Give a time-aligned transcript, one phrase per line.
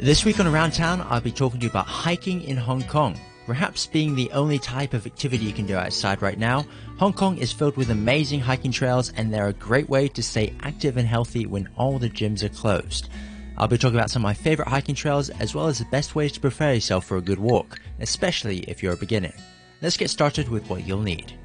[0.00, 3.18] This week on Around Town, I'll be talking to you about hiking in Hong Kong.
[3.46, 6.64] Perhaps being the only type of activity you can do outside right now,
[7.00, 10.54] Hong Kong is filled with amazing hiking trails and they're a great way to stay
[10.60, 13.08] active and healthy when all the gyms are closed.
[13.56, 16.14] I'll be talking about some of my favorite hiking trails as well as the best
[16.14, 19.32] ways to prepare yourself for a good walk, especially if you're a beginner.
[19.82, 21.36] Let's get started with what you'll need.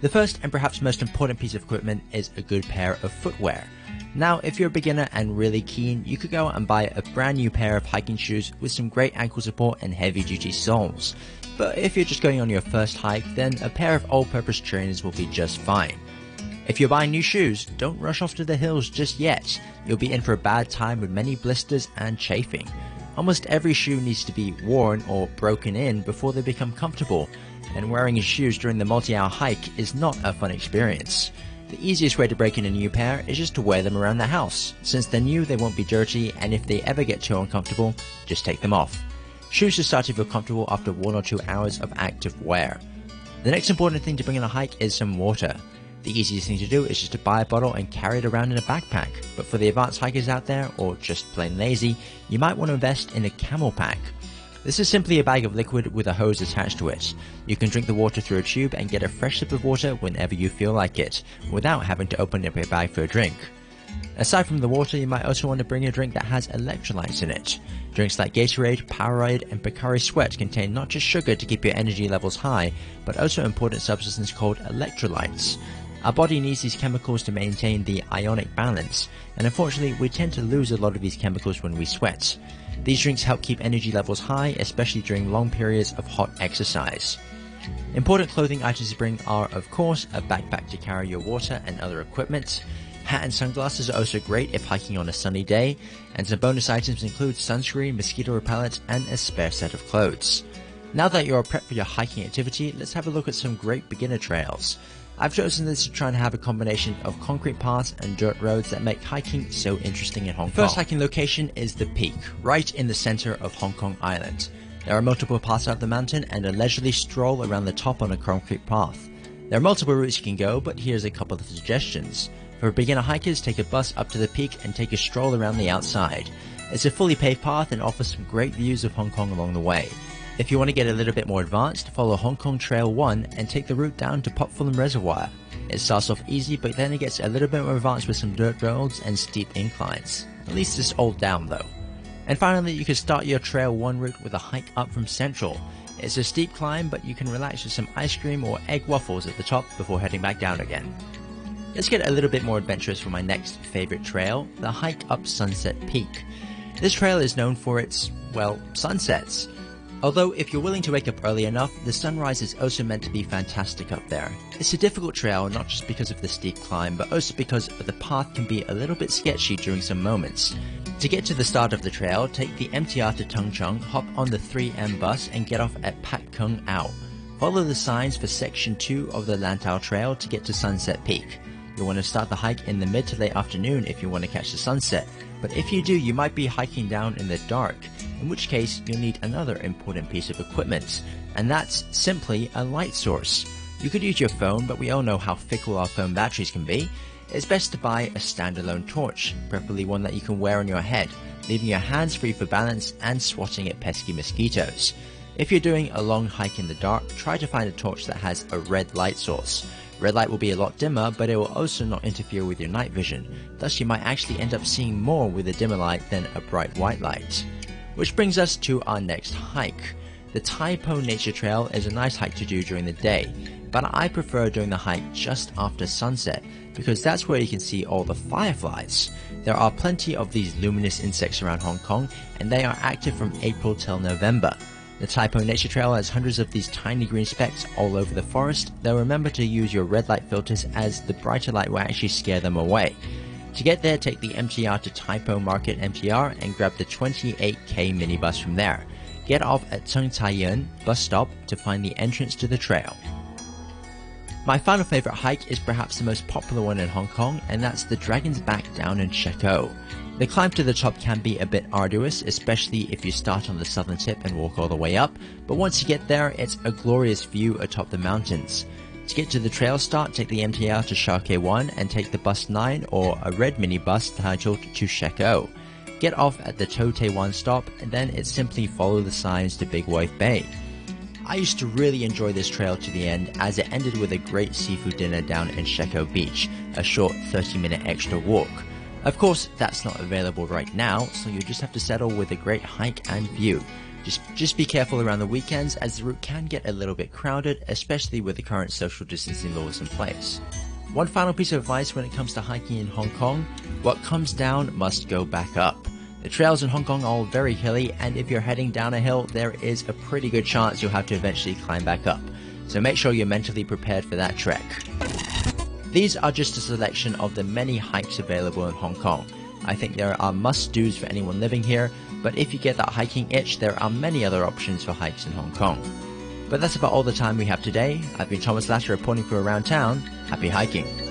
[0.00, 3.68] The first and perhaps most important piece of equipment is a good pair of footwear.
[4.14, 7.38] Now, if you're a beginner and really keen, you could go and buy a brand
[7.38, 11.14] new pair of hiking shoes with some great ankle support and heavy duty soles.
[11.56, 14.58] But if you're just going on your first hike, then a pair of all purpose
[14.58, 15.98] trainers will be just fine.
[16.66, 19.60] If you're buying new shoes, don't rush off to the hills just yet.
[19.86, 22.68] You'll be in for a bad time with many blisters and chafing.
[23.16, 27.28] Almost every shoe needs to be worn or broken in before they become comfortable,
[27.74, 31.30] and wearing shoes during the multi hour hike is not a fun experience.
[31.70, 34.18] The easiest way to break in a new pair is just to wear them around
[34.18, 34.74] the house.
[34.82, 37.94] Since they're new, they won't be dirty, and if they ever get too uncomfortable,
[38.26, 39.00] just take them off.
[39.50, 42.80] Shoes should start to feel comfortable after one or two hours of active wear.
[43.44, 45.54] The next important thing to bring on a hike is some water.
[46.02, 48.50] The easiest thing to do is just to buy a bottle and carry it around
[48.50, 49.10] in a backpack.
[49.36, 51.94] But for the advanced hikers out there, or just plain lazy,
[52.28, 53.98] you might want to invest in a CamelBak.
[54.62, 57.14] This is simply a bag of liquid with a hose attached to it.
[57.46, 59.94] You can drink the water through a tube and get a fresh sip of water
[59.96, 63.34] whenever you feel like it, without having to open up your bag for a drink.
[64.18, 67.22] Aside from the water, you might also want to bring a drink that has electrolytes
[67.22, 67.58] in it.
[67.94, 72.06] Drinks like Gatorade, Powerade, and Pocari Sweat contain not just sugar to keep your energy
[72.06, 72.70] levels high,
[73.06, 75.56] but also important substances called electrolytes.
[76.04, 80.42] Our body needs these chemicals to maintain the ionic balance, and unfortunately, we tend to
[80.42, 82.36] lose a lot of these chemicals when we sweat.
[82.84, 87.18] These drinks help keep energy levels high, especially during long periods of hot exercise.
[87.94, 91.78] Important clothing items to bring are, of course, a backpack to carry your water and
[91.80, 92.64] other equipment.
[93.04, 95.76] Hat and sunglasses are also great if hiking on a sunny day,
[96.14, 100.44] and some bonus items include sunscreen, mosquito repellent, and a spare set of clothes.
[100.94, 103.88] Now that you're prepped for your hiking activity, let's have a look at some great
[103.88, 104.78] beginner trails.
[105.22, 108.70] I've chosen this to try and have a combination of concrete paths and dirt roads
[108.70, 110.64] that make hiking so interesting in Hong Kong.
[110.64, 114.48] First hiking location is the peak, right in the center of Hong Kong Island.
[114.86, 118.12] There are multiple paths up the mountain and a leisurely stroll around the top on
[118.12, 119.10] a concrete path.
[119.50, 122.30] There are multiple routes you can go, but here's a couple of suggestions.
[122.58, 125.58] For beginner hikers, take a bus up to the peak and take a stroll around
[125.58, 126.30] the outside.
[126.72, 129.60] It's a fully paved path and offers some great views of Hong Kong along the
[129.60, 129.90] way.
[130.40, 133.26] If you want to get a little bit more advanced, follow Hong Kong Trail 1
[133.36, 135.28] and take the route down to Fullam Reservoir.
[135.68, 138.34] It starts off easy, but then it gets a little bit more advanced with some
[138.34, 140.26] dirt roads and steep inclines.
[140.48, 141.66] At least it's all down though.
[142.26, 145.60] And finally, you can start your Trail 1 route with a hike up from Central.
[145.98, 149.26] It's a steep climb, but you can relax with some ice cream or egg waffles
[149.26, 150.96] at the top before heading back down again.
[151.74, 155.26] Let's get a little bit more adventurous for my next favorite trail, the hike up
[155.26, 156.24] Sunset Peak.
[156.80, 159.46] This trail is known for its, well, sunsets.
[160.02, 163.10] Although if you're willing to wake up early enough, the sunrise is also meant to
[163.10, 164.32] be fantastic up there.
[164.58, 167.92] It's a difficult trail not just because of the steep climb, but also because the
[167.94, 170.56] path can be a little bit sketchy during some moments.
[171.00, 174.06] To get to the start of the trail, take the MTR to Tung Chung, hop
[174.16, 176.90] on the 3M bus and get off at Pak Kung Au.
[177.38, 181.40] Follow the signs for section 2 of the Lantau Trail to get to Sunset Peak.
[181.76, 184.24] You'll want to start the hike in the mid to late afternoon if you want
[184.24, 185.06] to catch the sunset,
[185.40, 187.76] but if you do, you might be hiking down in the dark
[188.20, 191.02] in which case you'll need another important piece of equipment,
[191.36, 193.46] and that's simply a light source.
[193.80, 196.64] You could use your phone, but we all know how fickle our phone batteries can
[196.64, 196.88] be.
[197.32, 200.80] It's best to buy a standalone torch, preferably one that you can wear on your
[200.80, 201.08] head,
[201.48, 204.92] leaving your hands free for balance and swatting at pesky mosquitoes.
[205.36, 208.16] If you're doing a long hike in the dark, try to find a torch that
[208.16, 209.66] has a red light source.
[210.00, 212.68] Red light will be a lot dimmer, but it will also not interfere with your
[212.68, 213.26] night vision.
[213.58, 216.76] Thus, you might actually end up seeing more with a dimmer light than a bright
[216.78, 217.44] white light.
[217.94, 219.94] Which brings us to our next hike.
[220.32, 223.32] The Tai Po Nature Trail is a nice hike to do during the day,
[223.70, 226.42] but I prefer doing the hike just after sunset
[226.74, 229.10] because that's where you can see all the fireflies.
[229.44, 233.32] There are plenty of these luminous insects around Hong Kong and they are active from
[233.42, 234.56] April till November.
[235.00, 238.22] The Tai Po Nature Trail has hundreds of these tiny green specks all over the
[238.22, 242.08] forest, though remember to use your red light filters as the brighter light will actually
[242.08, 242.94] scare them away.
[243.54, 247.94] To get there, take the MTR to Tai Po Market MTR and grab the 28K
[247.94, 248.86] minibus from there.
[249.26, 252.96] Get off at Tseung Tai Yuen bus stop to find the entrance to the trail.
[254.46, 257.84] My final favorite hike is perhaps the most popular one in Hong Kong, and that's
[257.84, 259.70] the Dragon's Back down in Shek O.
[260.18, 263.58] The climb to the top can be a bit arduous, especially if you start on
[263.58, 265.16] the southern tip and walk all the way up,
[265.46, 268.66] but once you get there, it's a glorious view atop the mountains.
[269.10, 272.12] To get to the trail start, take the MTR to Shau Kei Wan and take
[272.12, 275.48] the bus 9 or a red minibus titled to Shek O.
[275.98, 279.56] get off at the To Tei Wan stop, and then it's simply follow the signs
[279.56, 280.46] to Big Wave Bay.
[281.26, 284.18] I used to really enjoy this trail to the end as it ended with a
[284.18, 288.62] great seafood dinner down in Shek O Beach, a short 30 minute extra walk.
[289.02, 292.36] Of course, that's not available right now, so you just have to settle with a
[292.36, 293.60] great hike and view.
[294.04, 297.12] Just, just be careful around the weekends as the route can get a little bit
[297.12, 300.40] crowded, especially with the current social distancing laws in place.
[300.92, 303.46] One final piece of advice when it comes to hiking in Hong Kong
[303.82, 305.76] what comes down must go back up.
[306.22, 309.00] The trails in Hong Kong are all very hilly, and if you're heading down a
[309.00, 312.20] hill, there is a pretty good chance you'll have to eventually climb back up.
[312.68, 314.62] So make sure you're mentally prepared for that trek.
[315.92, 319.24] These are just a selection of the many hikes available in Hong Kong.
[319.64, 321.90] I think there are must do's for anyone living here,
[322.22, 325.32] but if you get that hiking itch, there are many other options for hikes in
[325.32, 325.80] Hong Kong.
[326.48, 328.00] But that's about all the time we have today.
[328.18, 330.00] I've been Thomas Lasser reporting for Around Town.
[330.28, 331.09] Happy hiking!